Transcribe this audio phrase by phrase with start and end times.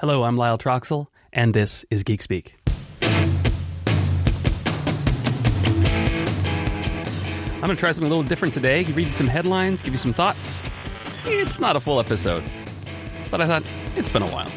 [0.00, 2.56] Hello, I'm Lyle Troxell, and this is Geek Speak.
[3.02, 3.10] I'm
[7.60, 8.82] going to try something a little different today.
[8.84, 10.62] Read some headlines, give you some thoughts.
[11.26, 12.42] It's not a full episode,
[13.30, 13.62] but I thought
[13.94, 14.50] it's been a while.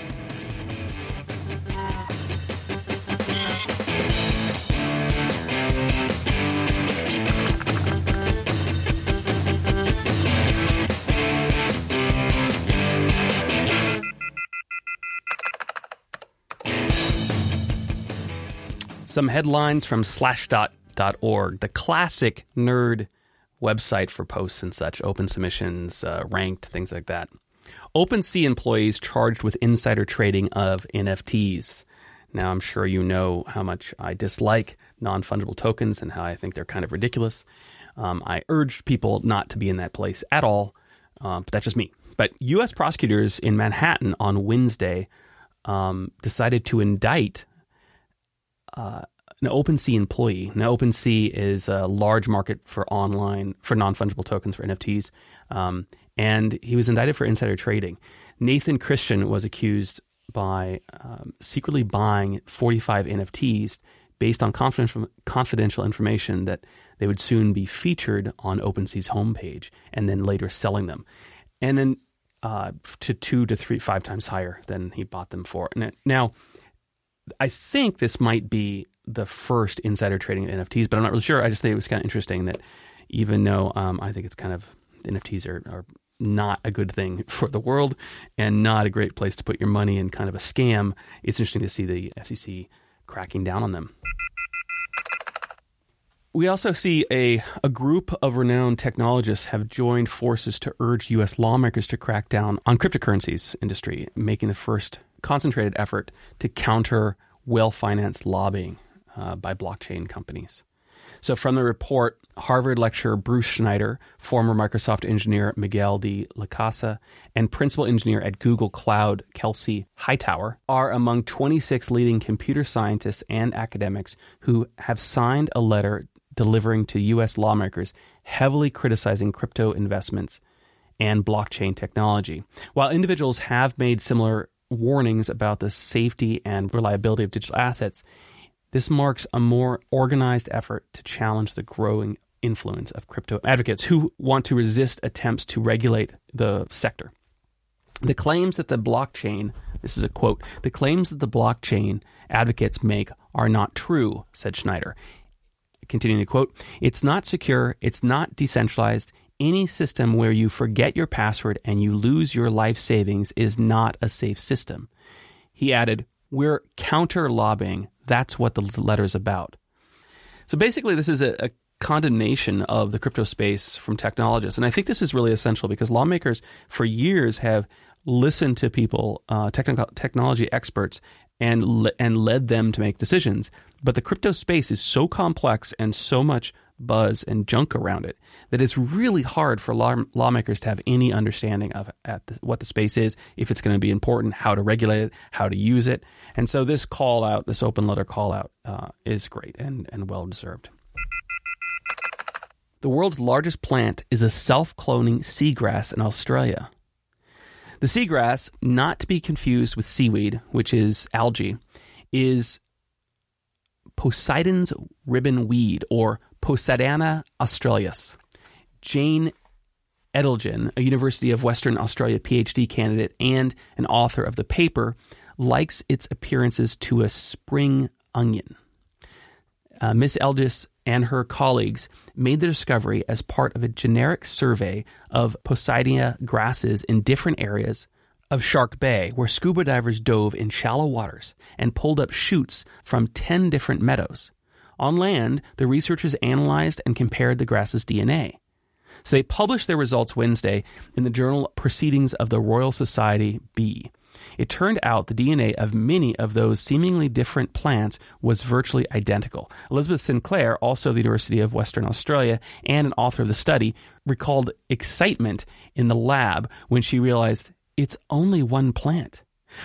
[19.13, 23.07] Some headlines from slashdot.org, the classic nerd
[23.61, 27.29] website for posts and such, open submissions, uh, ranked, things like that.
[27.95, 31.83] OpenSea employees charged with insider trading of NFTs.
[32.33, 36.33] Now, I'm sure you know how much I dislike non fungible tokens and how I
[36.33, 37.45] think they're kind of ridiculous.
[37.95, 40.73] Um, I urge people not to be in that place at all,
[41.21, 41.91] um, but that's just me.
[42.17, 42.71] But U.S.
[42.71, 45.07] prosecutors in Manhattan on Wednesday
[45.65, 47.45] um, decided to indict
[48.75, 49.01] uh,
[49.41, 50.51] an OpenSea employee.
[50.55, 55.09] Now, OpenSea is a large market for online for non fungible tokens for NFTs,
[55.49, 57.97] um, and he was indicted for insider trading.
[58.39, 60.01] Nathan Christian was accused
[60.31, 63.79] by um, secretly buying 45 NFTs
[64.19, 66.65] based on confidential, confidential information that
[66.99, 71.05] they would soon be featured on OpenSea's homepage, and then later selling them,
[71.61, 71.97] and then
[72.43, 75.69] uh, to two to three, five times higher than he bought them for.
[76.05, 76.33] Now
[77.39, 81.21] I think this might be the first insider trading of NFTs, but I'm not really
[81.21, 81.43] sure.
[81.43, 82.57] I just think it was kind of interesting that
[83.09, 85.85] even though um, I think it's kind of NFTs are, are
[86.19, 87.95] not a good thing for the world
[88.37, 91.39] and not a great place to put your money in kind of a scam, it's
[91.39, 92.67] interesting to see the FCC
[93.07, 93.95] cracking down on them.
[96.35, 101.37] We also see a, a group of renowned technologists have joined forces to urge U.S.
[101.37, 107.69] lawmakers to crack down on cryptocurrencies industry, making the first concentrated effort to counter well
[107.69, 108.79] financed lobbying
[109.15, 110.63] uh, by blockchain companies.
[111.21, 116.97] So, from the report, Harvard lecturer Bruce Schneier, former Microsoft engineer Miguel de Icaza,
[117.35, 123.53] and principal engineer at Google Cloud Kelsey Hightower are among 26 leading computer scientists and
[123.53, 127.37] academics who have signed a letter delivering to U.S.
[127.37, 130.39] lawmakers heavily criticizing crypto investments
[130.99, 132.43] and blockchain technology.
[132.73, 138.03] While individuals have made similar warnings about the safety and reliability of digital assets,
[138.71, 144.11] this marks a more organized effort to challenge the growing influence of crypto advocates who
[144.17, 147.11] want to resist attempts to regulate the sector.
[148.01, 152.83] The claims that the blockchain, this is a quote, the claims that the blockchain advocates
[152.83, 154.93] make are not true, said Schneier.
[155.93, 161.05] Continuing to quote, it's not secure, it's not decentralized, any system where you forget your
[161.05, 164.89] password and you lose your life savings is not a safe system.
[165.51, 167.89] He added, We're counter lobbying.
[168.07, 169.55] That's what the letter is about.
[170.47, 174.57] So basically, this is a, a condemnation of the crypto space from technologists.
[174.57, 177.67] And I think this is really essential because lawmakers for years have
[178.03, 181.01] listened to people, uh, technology experts,
[181.43, 183.51] and, le- and led them to make decisions.
[183.83, 188.17] But the crypto space is so complex and so much buzz and junk around it
[188.49, 192.65] that it's really hard for law, lawmakers to have any understanding of the, what the
[192.65, 195.85] space is, if it's going to be important, how to regulate it, how to use
[195.85, 196.03] it.
[196.37, 200.09] And so this call out, this open letter call out, uh, is great and, and
[200.09, 200.69] well deserved.
[202.79, 206.69] The world's largest plant is a self cloning seagrass in Australia.
[207.83, 211.57] The seagrass, not to be confused with seaweed, which is algae,
[212.13, 212.61] is
[213.97, 214.71] Poseidon's
[215.05, 218.15] ribbon weed, or Posidonia australis.
[218.81, 219.33] Jane
[220.15, 224.95] Edgeloe, a University of Western Australia PhD candidate and an author of the paper,
[225.37, 228.55] likes its appearances to a spring onion.
[229.81, 234.85] Uh, Miss Elgis and her colleagues made the discovery as part of a generic survey
[235.09, 237.87] of Posidonia grasses in different areas
[238.29, 243.07] of Shark Bay, where scuba divers dove in shallow waters and pulled up shoots from
[243.07, 244.31] 10 different meadows.
[244.79, 248.33] On land, the researchers analyzed and compared the grass's DNA.
[249.03, 250.63] So they published their results Wednesday
[250.95, 253.91] in the journal Proceedings of the Royal Society B.
[254.37, 259.51] It turned out the DNA of many of those seemingly different plants was virtually identical.
[259.69, 263.75] Elizabeth Sinclair, also of the University of Western Australia and an author of the study,
[264.05, 265.45] recalled excitement
[265.75, 269.21] in the lab when she realized it's only one plant.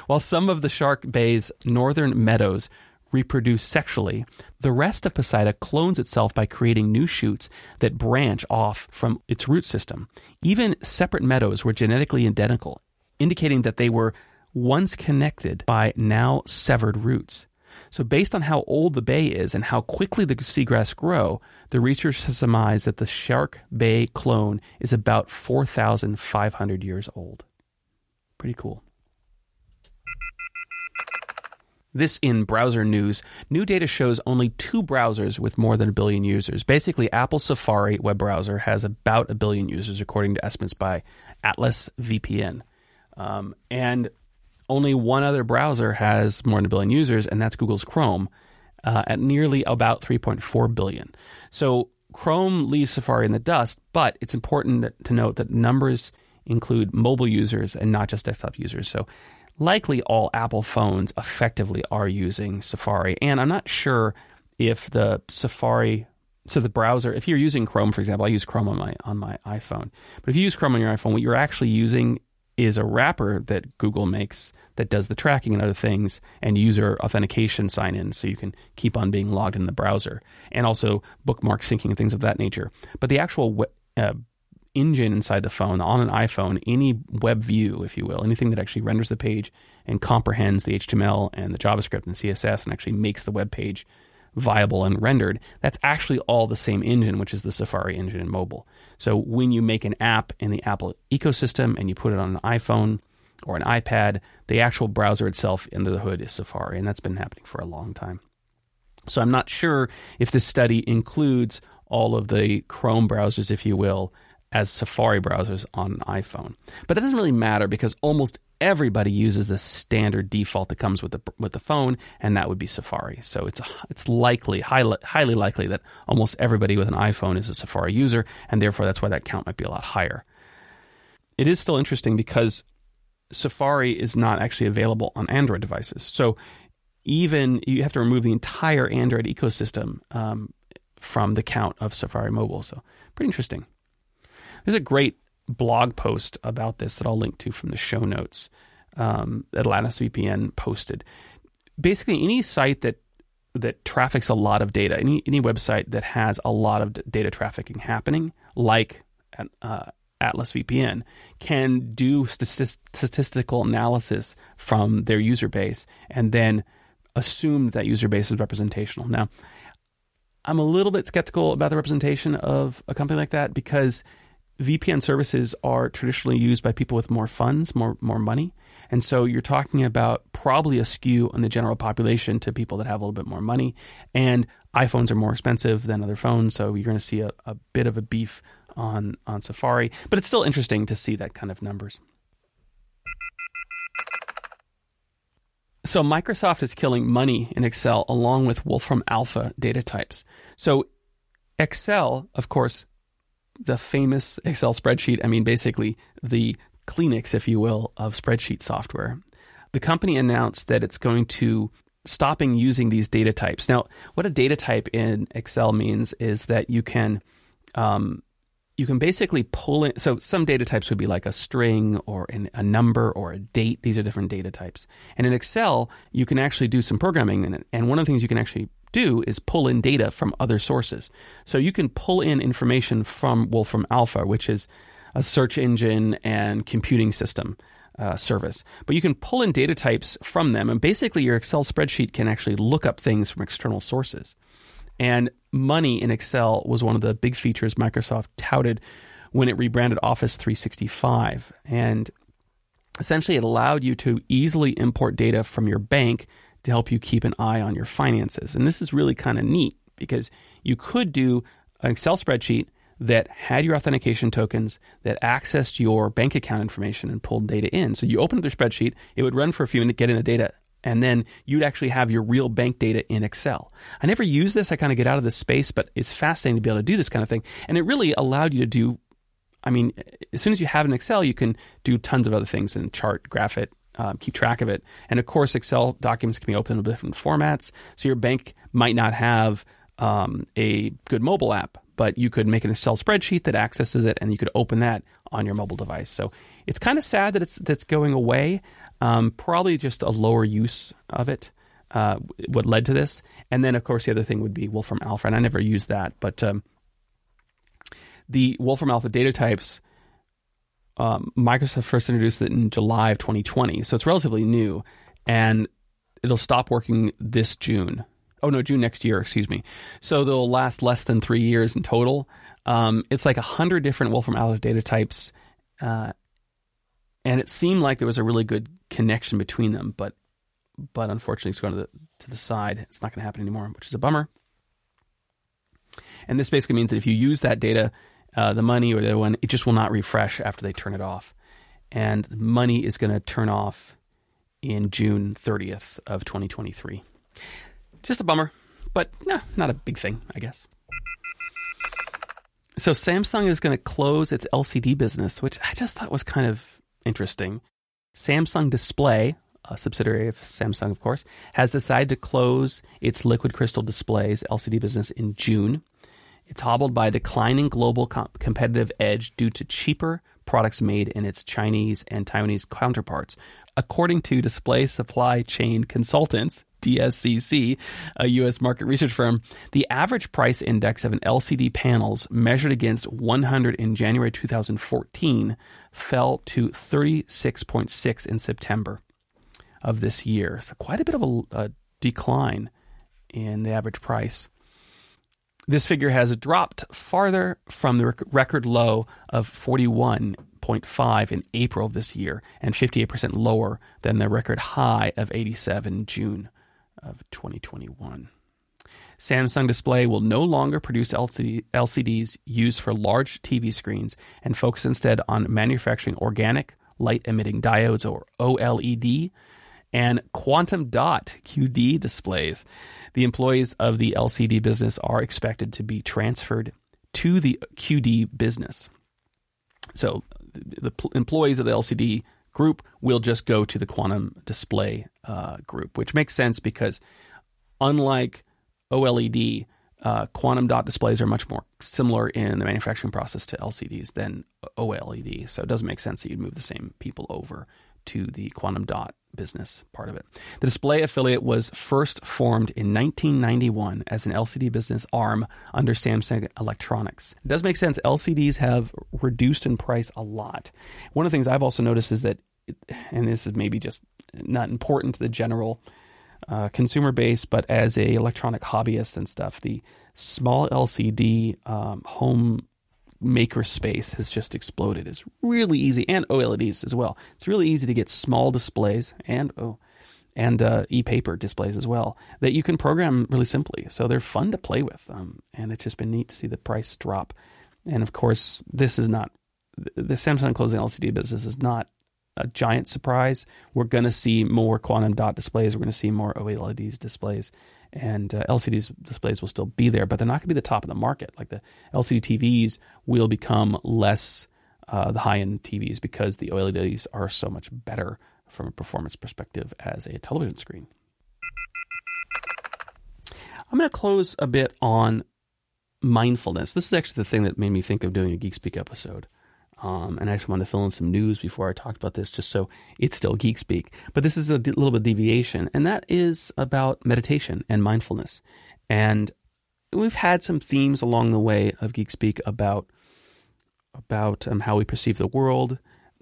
[0.06, 2.68] While some of the Shark Bay's northern meadows
[3.10, 4.24] reproduce sexually,
[4.60, 7.48] the rest of Poseida clones itself by creating new shoots
[7.78, 10.08] that branch off from its root system.
[10.42, 12.82] Even separate meadows were genetically identical,
[13.18, 14.14] indicating that they were
[14.54, 17.46] once connected by now severed roots.
[17.90, 21.40] So, based on how old the bay is and how quickly the seagrass grow,
[21.70, 27.44] the researchers have surmised that the Shark Bay clone is about 4,500 years old.
[28.36, 28.82] Pretty cool.
[31.94, 33.22] This in browser news.
[33.48, 36.62] New data shows only two browsers with more than a billion users.
[36.62, 41.02] Basically, Apple Safari web browser has about a billion users, according to estimates by
[41.42, 42.60] Atlas VPN.
[43.16, 44.10] Um, and
[44.68, 48.28] only one other browser has more than a billion users, and that's Google's Chrome
[48.84, 51.14] uh, at nearly about 3.4 billion.
[51.50, 56.12] So Chrome leaves Safari in the dust, but it's important to note that numbers
[56.46, 58.88] include mobile users and not just desktop users.
[58.88, 59.06] So
[59.58, 63.16] likely all Apple phones effectively are using Safari.
[63.20, 64.14] And I'm not sure
[64.58, 66.06] if the Safari
[66.46, 69.18] so the browser if you're using Chrome for example I use Chrome on my on
[69.18, 69.90] my iPhone
[70.22, 72.20] but if you use Chrome on your iPhone what you're actually using
[72.58, 76.98] is a wrapper that Google makes that does the tracking and other things and user
[77.00, 80.20] authentication sign in so you can keep on being logged in the browser
[80.50, 82.70] and also bookmark syncing and things of that nature.
[82.98, 83.64] But the actual
[83.96, 84.14] uh,
[84.74, 88.58] engine inside the phone on an iPhone, any web view, if you will, anything that
[88.58, 89.52] actually renders the page
[89.86, 93.86] and comprehends the HTML and the JavaScript and CSS and actually makes the web page
[94.38, 98.30] viable and rendered, that's actually all the same engine, which is the Safari engine in
[98.30, 98.66] mobile.
[98.98, 102.36] So when you make an app in the Apple ecosystem and you put it on
[102.36, 103.00] an iPhone
[103.44, 107.16] or an iPad, the actual browser itself under the hood is Safari, and that's been
[107.16, 108.20] happening for a long time.
[109.06, 109.88] So I'm not sure
[110.18, 114.12] if this study includes all of the Chrome browsers, if you will,
[114.52, 116.54] as Safari browsers on an iPhone.
[116.86, 121.12] But that doesn't really matter because almost everybody uses the standard default that comes with
[121.12, 123.20] the with the phone, and that would be Safari.
[123.22, 123.60] So it's
[123.90, 128.24] it's likely, highly, highly likely that almost everybody with an iPhone is a Safari user,
[128.48, 130.24] and therefore that's why that count might be a lot higher.
[131.36, 132.64] It is still interesting because
[133.30, 136.02] Safari is not actually available on Android devices.
[136.02, 136.36] So
[137.04, 140.52] even you have to remove the entire Android ecosystem um,
[140.96, 142.62] from the count of Safari Mobile.
[142.62, 142.82] So
[143.14, 143.66] pretty interesting.
[144.64, 145.16] There's a great
[145.48, 148.48] blog post about this that I'll link to from the show notes
[148.96, 151.04] um, that VPN posted.
[151.80, 153.00] Basically, any site that
[153.54, 157.30] that traffics a lot of data, any any website that has a lot of data
[157.30, 159.02] trafficking happening, like
[159.62, 159.86] uh,
[160.20, 161.02] Atlas VPN,
[161.38, 166.64] can do statistical analysis from their user base and then
[167.16, 169.08] assume that user base is representational.
[169.08, 169.28] Now,
[170.44, 174.02] I'm a little bit skeptical about the representation of a company like that because
[174.60, 178.52] VPN services are traditionally used by people with more funds, more more money,
[178.90, 182.86] and so you're talking about probably a skew on the general population to people that
[182.86, 183.74] have a little bit more money.
[184.14, 187.54] And iPhones are more expensive than other phones, so you're going to see a, a
[187.72, 188.42] bit of a beef
[188.76, 189.90] on on Safari.
[190.10, 192.00] But it's still interesting to see that kind of numbers.
[195.84, 200.24] So Microsoft is killing money in Excel along with Wolfram Alpha data types.
[200.56, 200.86] So
[201.58, 202.84] Excel, of course,
[203.58, 205.20] the famous Excel spreadsheet.
[205.24, 206.56] I mean, basically the
[206.86, 209.20] Kleenex, if you will, of spreadsheet software.
[209.72, 211.70] The company announced that it's going to
[212.04, 213.68] stopping using these data types.
[213.68, 213.84] Now,
[214.14, 217.22] what a data type in Excel means is that you can
[217.74, 218.22] um,
[218.78, 219.98] you can basically pull in.
[219.98, 223.38] So some data types would be like a string or an, a number or a
[223.38, 223.82] date.
[223.82, 224.86] These are different data types.
[225.16, 227.66] And in Excel, you can actually do some programming in it.
[227.72, 230.58] And one of the things you can actually do is pull in data from other
[230.58, 231.10] sources.
[231.44, 234.68] So you can pull in information from Wolfram Alpha, which is
[235.14, 237.56] a search engine and computing system
[237.98, 238.64] uh, service.
[238.86, 242.28] But you can pull in data types from them, and basically your Excel spreadsheet can
[242.28, 244.34] actually look up things from external sources.
[245.00, 248.80] And money in Excel was one of the big features Microsoft touted
[249.32, 251.52] when it rebranded Office 365.
[251.64, 252.10] And
[252.98, 256.26] essentially, it allowed you to easily import data from your bank
[256.68, 258.54] to help you keep an eye on your finances.
[258.54, 260.30] And this is really kind of neat because
[260.62, 261.42] you could do
[261.80, 262.66] an Excel spreadsheet
[263.00, 267.94] that had your authentication tokens that accessed your bank account information and pulled data in.
[267.94, 270.16] So you open up the spreadsheet, it would run for a few minutes, get in
[270.16, 270.52] the data,
[270.84, 273.72] and then you'd actually have your real bank data in Excel.
[274.02, 274.70] I never use this.
[274.70, 276.82] I kind of get out of this space, but it's fascinating to be able to
[276.82, 277.42] do this kind of thing.
[277.66, 278.98] And it really allowed you to do,
[279.64, 279.92] I mean,
[280.32, 282.92] as soon as you have an Excel, you can do tons of other things and
[282.92, 284.82] chart, graph it, um, keep track of it.
[285.10, 287.72] And of course, Excel documents can be opened in different formats.
[287.96, 289.64] So your bank might not have
[289.98, 294.18] um, a good mobile app, but you could make an Excel spreadsheet that accesses it,
[294.20, 295.02] and you could open that
[295.32, 296.10] on your mobile device.
[296.10, 296.30] So
[296.66, 298.62] it's kind of sad that it's that's going away.
[299.00, 301.50] Um, probably just a lower use of it.
[301.90, 302.16] Uh,
[302.48, 305.26] what led to this, and then of course the other thing would be Wolfram Alpha,
[305.26, 306.62] and I never used that, but um,
[308.28, 309.80] the Wolfram Alpha data types
[310.98, 314.82] um, Microsoft first introduced it in July of 2020, so it's relatively new,
[315.26, 315.68] and
[316.22, 318.04] it'll stop working this June.
[318.42, 319.20] Oh no, June next year.
[319.20, 319.62] Excuse me.
[320.00, 322.28] So they'll last less than three years in total.
[322.66, 325.32] Um, it's like a hundred different Wolfram Alpha data types,
[325.80, 326.12] uh,
[327.24, 330.14] and it seemed like there was a really good connection between them, but
[330.94, 331.88] but unfortunately, it's going to the
[332.20, 332.78] to the side.
[332.88, 334.28] It's not going to happen anymore, which is a bummer.
[336.28, 337.90] And this basically means that if you use that data,
[338.38, 340.94] uh, the money or the other one, it just will not refresh after they turn
[340.94, 341.34] it off.
[341.90, 343.96] And money is going to turn off
[344.62, 347.02] in June 30th of 2023.
[348.04, 348.52] Just a bummer,
[348.94, 350.68] but nah, not a big thing, I guess.
[352.76, 356.46] So Samsung is going to close its LCD business, which I just thought was kind
[356.46, 357.60] of interesting.
[358.14, 359.34] Samsung Display,
[359.68, 364.80] a subsidiary of Samsung, of course, has decided to close its liquid crystal displays LCD
[364.80, 365.82] business in June.
[366.48, 372.04] It's hobbled by declining global competitive edge due to cheaper products made in its Chinese
[372.08, 373.36] and Taiwanese counterparts.
[373.76, 377.78] According to Display Supply Chain Consultants, DSCC,
[378.16, 378.60] a U.S.
[378.60, 383.94] market research firm, the average price index of an LCD panels measured against 100 in
[383.94, 385.56] January 2014
[385.92, 389.00] fell to 36.6 in September
[389.82, 390.60] of this year.
[390.62, 392.70] So quite a bit of a, a decline
[393.32, 394.48] in the average price.
[395.68, 402.16] This figure has dropped farther from the record low of 41.5 in April of this
[402.16, 406.48] year and 58% lower than the record high of 87 in June
[407.02, 408.30] of 2021.
[409.18, 414.86] Samsung Display will no longer produce LCD, LCDs used for large TV screens and focus
[414.86, 419.30] instead on manufacturing organic light emitting diodes or OLED
[419.92, 422.64] and quantum dot QD displays.
[423.14, 426.72] The employees of the LCD business are expected to be transferred
[427.14, 428.88] to the QD business.
[429.94, 430.22] So
[430.54, 435.96] the employees of the LCD group will just go to the quantum display uh, group,
[435.96, 437.00] which makes sense because
[437.80, 438.44] unlike
[438.92, 439.66] OLED,
[440.02, 444.44] uh, quantum dot displays are much more similar in the manufacturing process to LCDs than
[444.76, 445.48] OLED.
[445.48, 447.66] So it doesn't make sense that you'd move the same people over
[448.08, 450.26] to the quantum dot business part of it.
[450.60, 456.48] The display affiliate was first formed in 1991 as an LCD business arm under Samsung
[456.58, 457.34] Electronics.
[457.44, 457.98] It does make sense.
[458.04, 460.70] LCDs have reduced in price a lot.
[461.12, 462.38] One of the things I've also noticed is that,
[463.10, 464.02] and this is maybe just
[464.34, 465.80] not important to the general
[466.48, 469.82] uh, consumer base, but as a electronic hobbyist and stuff, the
[470.14, 472.66] small LCD um, home
[473.20, 475.08] maker space has just exploded.
[475.08, 477.16] It's really easy, and OLEDs as well.
[477.34, 479.78] It's really easy to get small displays and oh,
[480.36, 483.86] and uh, e-paper displays as well that you can program really simply.
[483.88, 486.56] So they're fun to play with, um, and it's just been neat to see the
[486.56, 487.34] price drop.
[487.86, 489.32] And of course, this is not
[489.76, 491.88] the Samsung closing LCD business is not
[492.36, 493.46] a giant surprise.
[493.74, 495.74] We're going to see more quantum dot displays.
[495.74, 497.50] We're going to see more OLEDs displays
[497.92, 500.60] and uh, LCD displays will still be there, but they're not going to be the
[500.60, 501.32] top of the market.
[501.38, 501.60] Like the
[501.94, 504.48] LCD TVs will become less
[504.88, 508.18] uh, the high end TVs because the OLEDs are so much better
[508.48, 510.86] from a performance perspective as a television screen.
[513.70, 515.24] I'm going to close a bit on
[516.00, 516.72] mindfulness.
[516.72, 519.26] This is actually the thing that made me think of doing a Geek Speak episode.
[519.82, 522.30] Um, and I just wanted to fill in some news before I talked about this,
[522.30, 522.68] just so
[522.98, 523.92] it's still geek speak.
[524.12, 528.40] But this is a d- little bit deviation, and that is about meditation and mindfulness.
[528.90, 529.30] And
[529.92, 532.86] we've had some themes along the way of geek speak about
[533.94, 535.78] about um, how we perceive the world.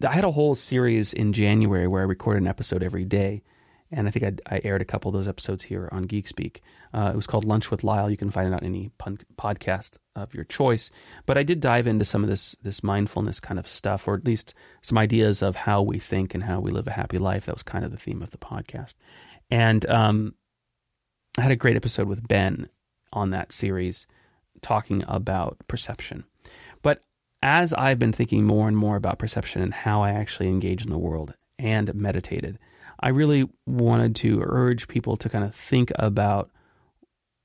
[0.07, 3.43] I had a whole series in January where I recorded an episode every day
[3.90, 6.61] and I think I, I, aired a couple of those episodes here on Geek Speak.
[6.93, 8.11] Uh, it was called Lunch with Lyle.
[8.11, 10.90] You can find it on any pun- podcast of your choice.
[11.25, 14.25] But I did dive into some of this this mindfulness kind of stuff, or at
[14.25, 17.47] least some ideas of how we think and how we live a happy life.
[17.47, 18.95] That was kind of the theme of the podcast.
[19.50, 20.35] And um,
[21.38, 22.69] I had a great episode with Ben
[23.12, 24.07] on that series,
[24.62, 26.25] talking about perception.
[26.83, 27.05] But
[27.43, 30.90] as I've been thinking more and more about perception and how I actually engage in
[30.90, 32.59] the world and meditated
[33.00, 36.50] I really wanted to urge people to kind of think about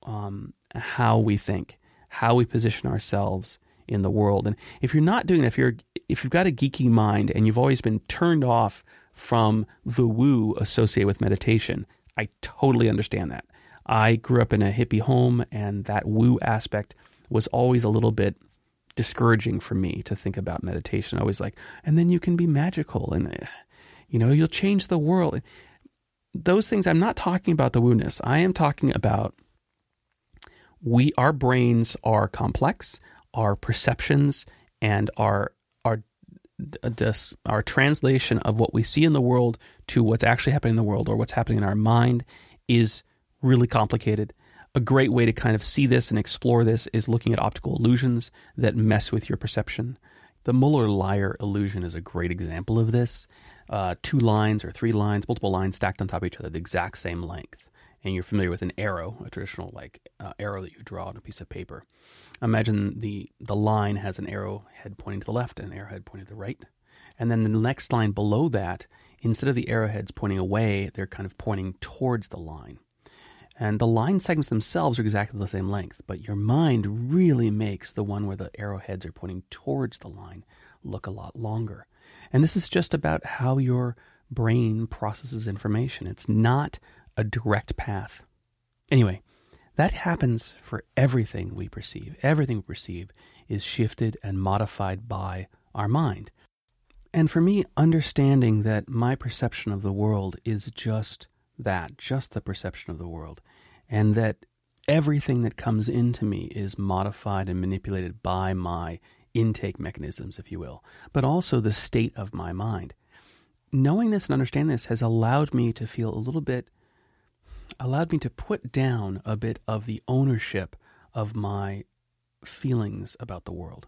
[0.03, 1.79] um, how we think,
[2.09, 4.47] how we position ourselves in the world.
[4.47, 5.75] And if you're not doing that, if you're
[6.07, 10.55] if you've got a geeky mind and you've always been turned off from the woo
[10.57, 11.85] associated with meditation,
[12.17, 13.45] I totally understand that.
[13.85, 16.95] I grew up in a hippie home, and that woo aspect
[17.29, 18.35] was always a little bit
[18.95, 21.17] discouraging for me to think about meditation.
[21.17, 23.47] I was like, and then you can be magical, and eh,
[24.11, 25.41] you know, you'll change the world.
[26.35, 28.21] Those things, I'm not talking about the woo-ness.
[28.23, 29.33] I am talking about
[30.83, 32.99] we, our brains are complex,
[33.33, 34.45] our perceptions
[34.81, 35.53] and our,
[35.85, 36.03] our
[37.45, 40.83] our translation of what we see in the world to what's actually happening in the
[40.83, 42.23] world or what's happening in our mind
[42.67, 43.01] is
[43.41, 44.31] really complicated.
[44.75, 47.75] A great way to kind of see this and explore this is looking at optical
[47.77, 49.97] illusions that mess with your perception.
[50.43, 53.27] The Muller-Lyer illusion is a great example of this.
[53.71, 56.59] Uh, two lines or three lines, multiple lines stacked on top of each other, the
[56.59, 57.69] exact same length.
[58.03, 61.15] And you're familiar with an arrow, a traditional like uh, arrow that you draw on
[61.15, 61.85] a piece of paper.
[62.41, 66.25] Imagine the the line has an arrowhead pointing to the left and an arrowhead pointing
[66.25, 66.61] to the right.
[67.17, 68.87] And then the next line below that,
[69.21, 72.79] instead of the arrowheads pointing away, they're kind of pointing towards the line.
[73.59, 77.93] And the line segments themselves are exactly the same length, but your mind really makes
[77.93, 80.43] the one where the arrowheads are pointing towards the line
[80.83, 81.85] look a lot longer.
[82.31, 83.95] And this is just about how your
[84.29, 86.07] brain processes information.
[86.07, 86.79] It's not
[87.17, 88.23] a direct path.
[88.89, 89.21] Anyway,
[89.75, 92.15] that happens for everything we perceive.
[92.21, 93.09] Everything we perceive
[93.47, 96.31] is shifted and modified by our mind.
[97.13, 101.27] And for me, understanding that my perception of the world is just
[101.59, 103.41] that, just the perception of the world,
[103.89, 104.37] and that
[104.87, 108.99] everything that comes into me is modified and manipulated by my
[109.33, 110.83] intake mechanisms, if you will,
[111.13, 112.93] but also the state of my mind.
[113.71, 116.67] Knowing this and understanding this has allowed me to feel a little bit,
[117.79, 120.75] allowed me to put down a bit of the ownership
[121.13, 121.83] of my
[122.43, 123.87] feelings about the world.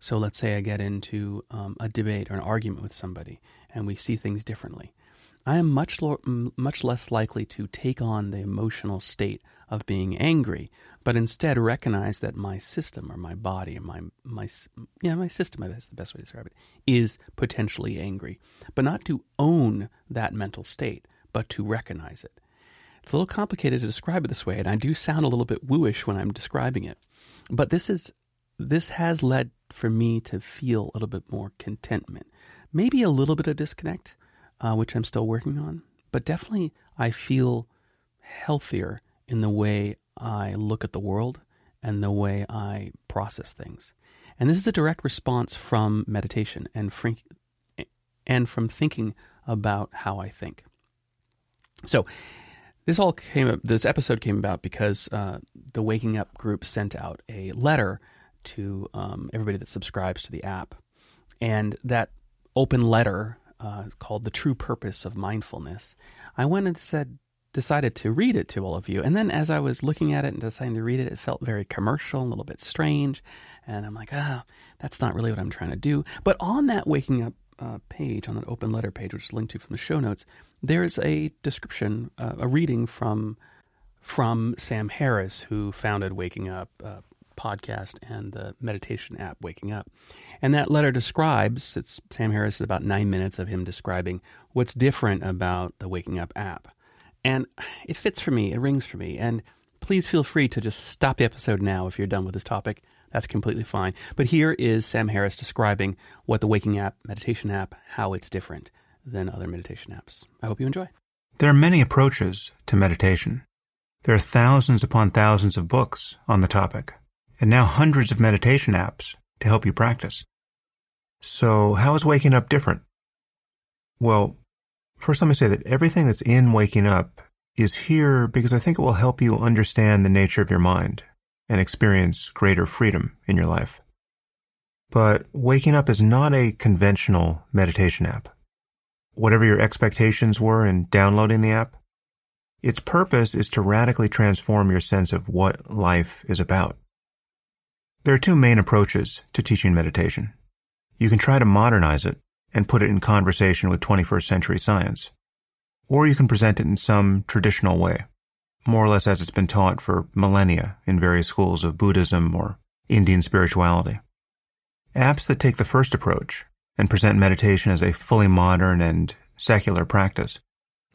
[0.00, 3.40] So let's say I get into um, a debate or an argument with somebody
[3.74, 4.92] and we see things differently.
[5.46, 10.16] I am much lo- much less likely to take on the emotional state of being
[10.16, 10.70] angry,
[11.02, 14.48] but instead recognize that my system or my body or my my
[15.02, 16.54] yeah my system that's the best way to describe it
[16.86, 18.38] is potentially angry,
[18.74, 22.40] but not to own that mental state, but to recognize it.
[23.02, 25.44] It's a little complicated to describe it this way, and I do sound a little
[25.44, 26.96] bit wooish when I'm describing it,
[27.50, 28.14] but this is
[28.58, 32.28] this has led for me to feel a little bit more contentment,
[32.72, 34.16] maybe a little bit of disconnect
[34.64, 35.82] uh, which I'm still working on.
[36.10, 37.68] But definitely, I feel
[38.20, 41.40] healthier in the way I look at the world
[41.82, 43.92] and the way I process things.
[44.40, 46.92] And this is a direct response from meditation and
[48.26, 49.14] and from thinking
[49.46, 50.64] about how I think.
[51.84, 52.06] So,
[52.86, 53.48] this all came.
[53.48, 55.40] up, This episode came about because uh,
[55.74, 58.00] the Waking Up group sent out a letter
[58.44, 60.74] to um, everybody that subscribes to the app,
[61.40, 62.10] and that
[62.56, 65.94] open letter uh, called The True Purpose of Mindfulness,
[66.36, 67.18] I went and said,
[67.52, 69.02] decided to read it to all of you.
[69.02, 71.40] And then as I was looking at it and deciding to read it, it felt
[71.40, 73.22] very commercial, a little bit strange.
[73.66, 76.04] And I'm like, ah, oh, that's not really what I'm trying to do.
[76.24, 79.52] But on that Waking Up uh, page, on that open letter page, which is linked
[79.52, 80.24] to from the show notes,
[80.62, 83.36] there's a description, uh, a reading from
[84.00, 87.00] from Sam Harris, who founded Waking Up, uh,
[87.36, 89.90] podcast and the meditation app Waking Up.
[90.42, 94.20] And that letter describes, it's Sam Harris, about nine minutes of him describing
[94.52, 96.68] what's different about the Waking Up app.
[97.24, 97.46] And
[97.86, 99.18] it fits for me, it rings for me.
[99.18, 99.42] And
[99.80, 102.82] please feel free to just stop the episode now if you're done with this topic.
[103.12, 103.94] That's completely fine.
[104.16, 108.70] But here is Sam Harris describing what the Waking Up meditation app, how it's different
[109.06, 110.24] than other meditation apps.
[110.42, 110.88] I hope you enjoy.
[111.38, 113.42] There are many approaches to meditation.
[114.04, 116.94] There are thousands upon thousands of books on the topic
[117.40, 120.24] and now hundreds of meditation apps to help you practice.
[121.20, 122.82] So, how is waking up different?
[123.98, 124.36] Well,
[124.98, 127.20] first let me say that everything that's in waking up
[127.56, 131.02] is here because I think it will help you understand the nature of your mind
[131.48, 133.80] and experience greater freedom in your life.
[134.90, 138.28] But waking up is not a conventional meditation app.
[139.14, 141.76] Whatever your expectations were in downloading the app,
[142.62, 146.76] its purpose is to radically transform your sense of what life is about.
[148.04, 150.34] There are two main approaches to teaching meditation.
[150.98, 152.18] You can try to modernize it
[152.52, 155.10] and put it in conversation with 21st century science.
[155.88, 158.04] Or you can present it in some traditional way,
[158.66, 162.58] more or less as it's been taught for millennia in various schools of Buddhism or
[162.90, 164.00] Indian spirituality.
[164.94, 166.44] Apps that take the first approach
[166.76, 170.40] and present meditation as a fully modern and secular practice,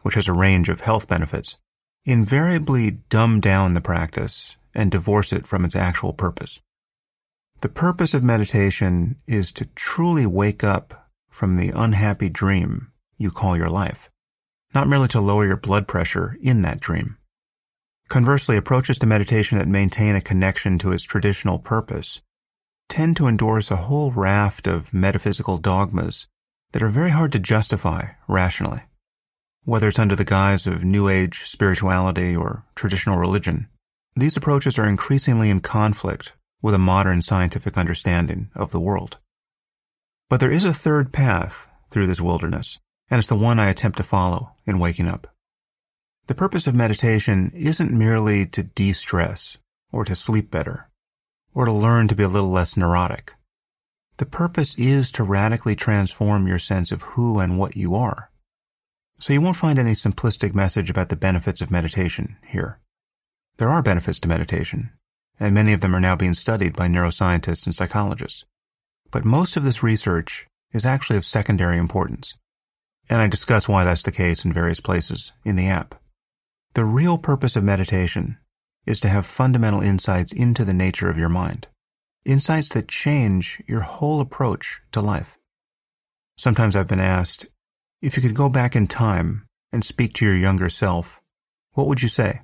[0.01, 1.57] which has a range of health benefits,
[2.05, 6.59] invariably dumb down the practice and divorce it from its actual purpose.
[7.61, 13.57] The purpose of meditation is to truly wake up from the unhappy dream you call
[13.57, 14.09] your life,
[14.73, 17.17] not merely to lower your blood pressure in that dream.
[18.07, 22.21] Conversely, approaches to meditation that maintain a connection to its traditional purpose
[22.87, 26.27] tend to endorse a whole raft of metaphysical dogmas
[26.71, 28.83] that are very hard to justify rationally.
[29.65, 33.67] Whether it's under the guise of New Age spirituality or traditional religion,
[34.15, 39.17] these approaches are increasingly in conflict with a modern scientific understanding of the world.
[40.29, 42.77] But there is a third path through this wilderness,
[43.09, 45.27] and it's the one I attempt to follow in waking up.
[46.27, 49.57] The purpose of meditation isn't merely to de-stress
[49.91, 50.89] or to sleep better
[51.53, 53.33] or to learn to be a little less neurotic.
[54.17, 58.29] The purpose is to radically transform your sense of who and what you are.
[59.17, 62.79] So you won't find any simplistic message about the benefits of meditation here.
[63.57, 64.91] There are benefits to meditation,
[65.39, 68.45] and many of them are now being studied by neuroscientists and psychologists.
[69.11, 72.35] But most of this research is actually of secondary importance.
[73.09, 75.95] And I discuss why that's the case in various places in the app.
[76.73, 78.37] The real purpose of meditation
[78.85, 81.67] is to have fundamental insights into the nature of your mind.
[82.25, 85.37] Insights that change your whole approach to life.
[86.37, 87.47] Sometimes I've been asked,
[88.01, 91.21] if you could go back in time and speak to your younger self,
[91.73, 92.41] what would you say?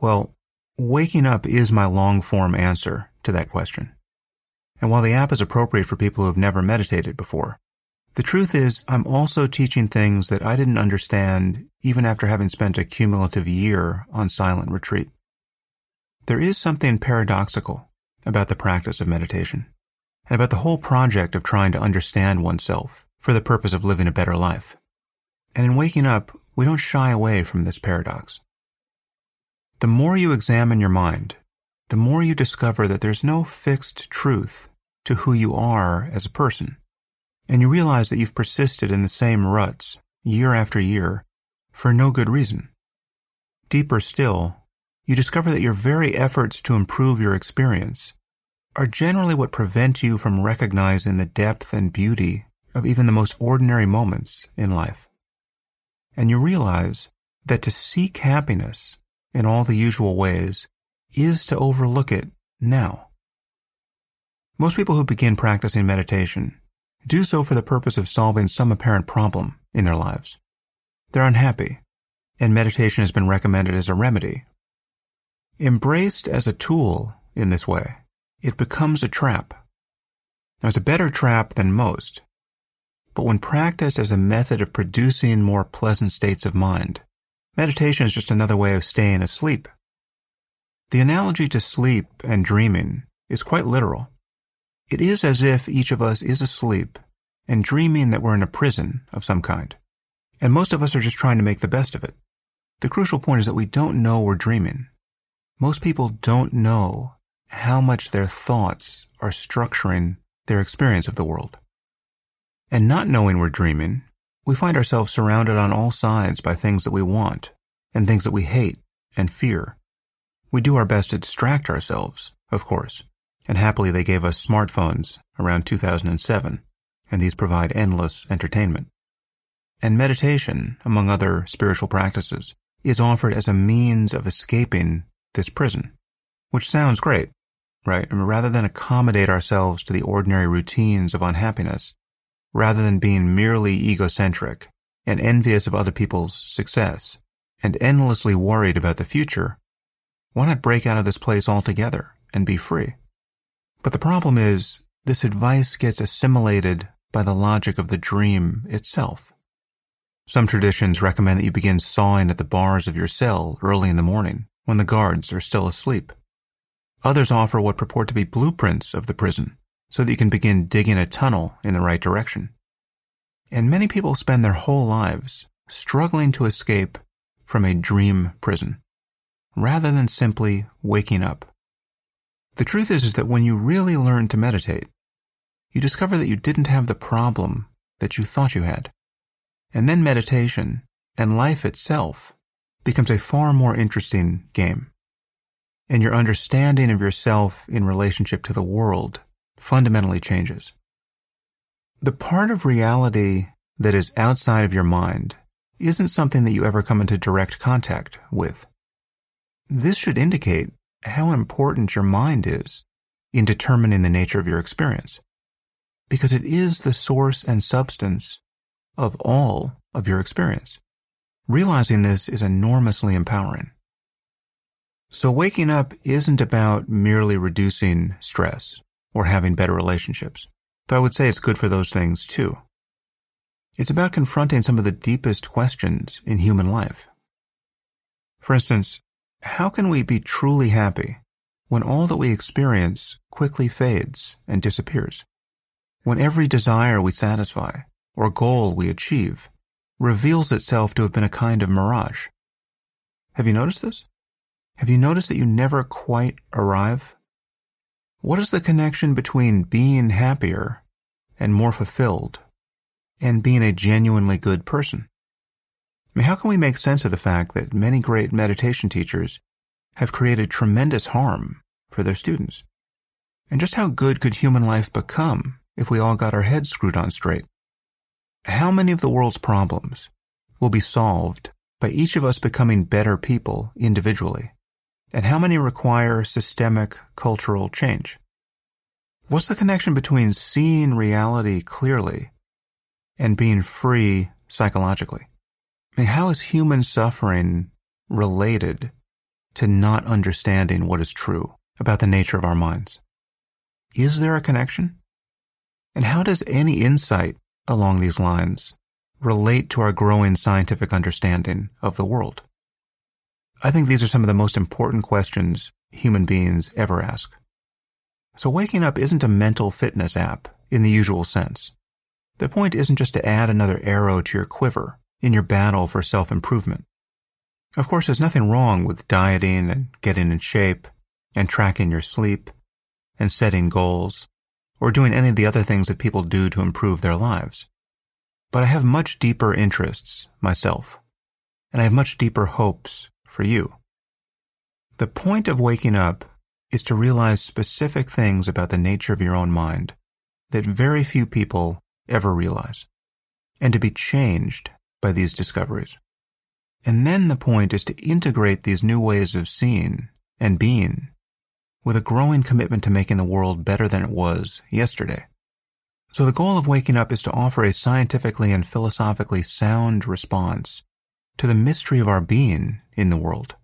[0.00, 0.34] Well,
[0.78, 3.92] waking up is my long form answer to that question.
[4.80, 7.58] And while the app is appropriate for people who have never meditated before,
[8.16, 12.78] the truth is I'm also teaching things that I didn't understand even after having spent
[12.78, 15.08] a cumulative year on silent retreat.
[16.26, 17.90] There is something paradoxical
[18.24, 19.66] about the practice of meditation
[20.28, 24.06] and about the whole project of trying to understand oneself for the purpose of living
[24.06, 24.76] a better life.
[25.54, 28.40] And in waking up, we don't shy away from this paradox.
[29.80, 31.36] The more you examine your mind,
[31.88, 34.68] the more you discover that there's no fixed truth
[35.04, 36.76] to who you are as a person.
[37.48, 41.24] And you realize that you've persisted in the same ruts year after year
[41.72, 42.70] for no good reason.
[43.68, 44.56] Deeper still,
[45.04, 48.14] you discover that your very efforts to improve your experience
[48.76, 53.36] are generally what prevent you from recognizing the depth and beauty of even the most
[53.38, 55.08] ordinary moments in life.
[56.16, 57.08] And you realize
[57.44, 58.96] that to seek happiness
[59.34, 60.66] in all the usual ways
[61.14, 63.08] is to overlook it now.
[64.58, 66.60] Most people who begin practicing meditation
[67.06, 70.38] do so for the purpose of solving some apparent problem in their lives.
[71.12, 71.80] They're unhappy,
[72.40, 74.44] and meditation has been recommended as a remedy.
[75.60, 77.96] Embraced as a tool in this way,
[78.42, 79.54] it becomes a trap.
[80.62, 82.22] Now, it's a better trap than most,
[83.14, 87.02] but when practiced as a method of producing more pleasant states of mind,
[87.56, 89.68] meditation is just another way of staying asleep.
[90.90, 94.08] The analogy to sleep and dreaming is quite literal.
[94.90, 96.98] It is as if each of us is asleep
[97.48, 99.74] and dreaming that we're in a prison of some kind.
[100.40, 102.14] And most of us are just trying to make the best of it.
[102.80, 104.88] The crucial point is that we don't know we're dreaming.
[105.58, 107.14] Most people don't know
[107.48, 111.56] how much their thoughts are structuring their experience of the world.
[112.70, 114.02] And not knowing we're dreaming,
[114.46, 117.52] we find ourselves surrounded on all sides by things that we want
[117.94, 118.78] and things that we hate
[119.16, 119.76] and fear.
[120.50, 123.02] We do our best to distract ourselves, of course,
[123.46, 126.62] and happily they gave us smartphones around 2007,
[127.10, 128.88] and these provide endless entertainment.
[129.82, 135.04] And meditation, among other spiritual practices, is offered as a means of escaping
[135.34, 135.92] this prison,
[136.50, 137.30] which sounds great,
[137.86, 138.06] right?
[138.10, 141.94] Rather than accommodate ourselves to the ordinary routines of unhappiness,
[142.54, 144.68] rather than being merely egocentric
[145.04, 147.18] and envious of other people's success
[147.62, 149.58] and endlessly worried about the future,
[150.32, 152.94] why not break out of this place altogether and be free?
[153.82, 159.32] But the problem is, this advice gets assimilated by the logic of the dream itself.
[160.26, 163.96] Some traditions recommend that you begin sawing at the bars of your cell early in
[163.96, 166.12] the morning when the guards are still asleep.
[167.02, 169.58] Others offer what purport to be blueprints of the prison
[169.94, 172.48] so that you can begin digging a tunnel in the right direction.
[173.52, 176.98] And many people spend their whole lives struggling to escape
[177.44, 178.78] from a dream prison
[179.54, 181.44] rather than simply waking up.
[182.56, 184.88] The truth is, is that when you really learn to meditate,
[185.70, 187.68] you discover that you didn't have the problem
[188.00, 188.90] that you thought you had.
[189.72, 190.82] And then meditation
[191.16, 192.34] and life itself
[192.82, 194.90] becomes a far more interesting game.
[195.88, 199.20] And your understanding of yourself in relationship to the world
[199.64, 200.72] fundamentally changes.
[202.02, 203.46] The part of reality
[203.78, 205.36] that is outside of your mind
[205.78, 208.66] isn't something that you ever come into direct contact with.
[209.70, 210.70] This should indicate
[211.04, 212.84] how important your mind is
[213.32, 215.20] in determining the nature of your experience,
[216.10, 218.40] because it is the source and substance
[218.98, 220.78] of all of your experience.
[221.48, 223.70] Realizing this is enormously empowering.
[225.08, 228.82] So waking up isn't about merely reducing stress
[229.14, 230.48] or having better relationships,
[230.88, 232.58] though I would say it's good for those things too.
[233.78, 237.08] It's about confronting some of the deepest questions in human life.
[238.40, 239.00] For instance,
[239.42, 241.18] how can we be truly happy
[241.68, 245.24] when all that we experience quickly fades and disappears?
[246.04, 247.80] when every desire we satisfy
[248.14, 249.50] or goal we achieve
[249.98, 252.28] reveals itself to have been a kind of mirage.
[253.32, 254.04] Have you noticed this?
[254.76, 257.16] Have you noticed that you never quite arrive?
[258.24, 260.82] What is the connection between being happier
[261.38, 262.38] and more fulfilled
[263.20, 265.10] and being a genuinely good person?
[266.08, 269.40] I mean, how can we make sense of the fact that many great meditation teachers
[269.96, 271.60] have created tremendous harm
[271.90, 272.64] for their students?
[273.50, 276.96] And just how good could human life become if we all got our heads screwed
[276.96, 277.44] on straight?
[278.46, 280.08] How many of the world's problems
[280.60, 284.53] will be solved by each of us becoming better people individually?
[285.14, 288.18] And how many require systemic cultural change?
[289.28, 292.32] What's the connection between seeing reality clearly
[293.16, 295.28] and being free psychologically?
[295.96, 297.70] I mean, how is human suffering
[298.08, 298.90] related
[299.54, 302.98] to not understanding what is true about the nature of our minds?
[303.94, 304.96] Is there a connection?
[305.94, 307.36] And how does any insight
[307.68, 308.74] along these lines
[309.20, 312.42] relate to our growing scientific understanding of the world?
[313.62, 317.34] I think these are some of the most important questions human beings ever ask.
[318.36, 321.72] So waking up isn't a mental fitness app in the usual sense.
[322.38, 326.02] The point isn't just to add another arrow to your quiver in your battle for
[326.02, 326.84] self-improvement.
[327.76, 330.88] Of course, there's nothing wrong with dieting and getting in shape
[331.34, 332.50] and tracking your sleep
[333.18, 334.26] and setting goals
[334.80, 337.66] or doing any of the other things that people do to improve their lives.
[338.50, 340.98] But I have much deeper interests myself,
[341.72, 343.74] and I have much deeper hopes for you.
[344.98, 346.24] The point of waking up
[346.70, 349.94] is to realize specific things about the nature of your own mind
[350.50, 352.86] that very few people ever realize,
[353.60, 354.70] and to be changed
[355.02, 355.96] by these discoveries.
[356.86, 361.08] And then the point is to integrate these new ways of seeing and being
[361.84, 365.26] with a growing commitment to making the world better than it was yesterday.
[366.12, 370.82] So the goal of waking up is to offer a scientifically and philosophically sound response
[371.38, 373.56] to the mystery of our being in the world.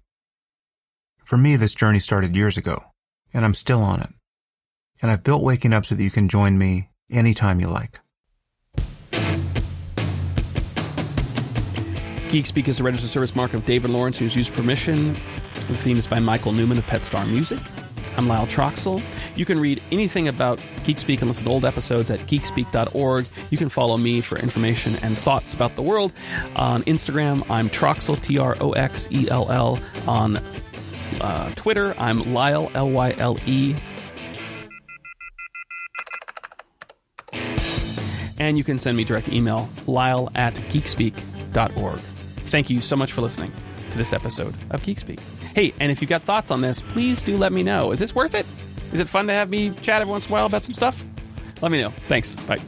[1.25, 2.85] For me, this journey started years ago,
[3.33, 4.11] and I'm still on it.
[5.01, 8.01] And I've built Waking Up so that you can join me anytime you like.
[12.31, 15.17] GeekSpeak is a registered service mark of David Lawrence, who's used permission.
[15.55, 17.59] The theme is by Michael Newman of Pet Star Music.
[18.17, 19.03] I'm Lyle Troxell.
[19.35, 23.27] You can read anything about GeekSpeak and listen to old episodes at geekspeak.org.
[23.51, 26.13] You can follow me for information and thoughts about the world.
[26.57, 29.79] On Instagram, I'm Troxell, T R O X E L L.
[30.07, 30.37] On
[31.21, 33.75] uh, Twitter, I'm Lyle, L Y L E.
[38.39, 42.01] And you can send me direct email, lyle at geekspeak.org.
[42.01, 43.53] Thank you so much for listening
[43.91, 45.21] to this episode of GeekSpeak.
[45.55, 47.93] Hey, and if you've got thoughts on this, please do let me know.
[47.93, 48.47] Is this worth it?
[48.93, 51.05] Is it fun to have me chat every once in a while about some stuff?
[51.61, 51.91] Let me know.
[51.91, 52.35] Thanks.
[52.35, 52.59] Bye.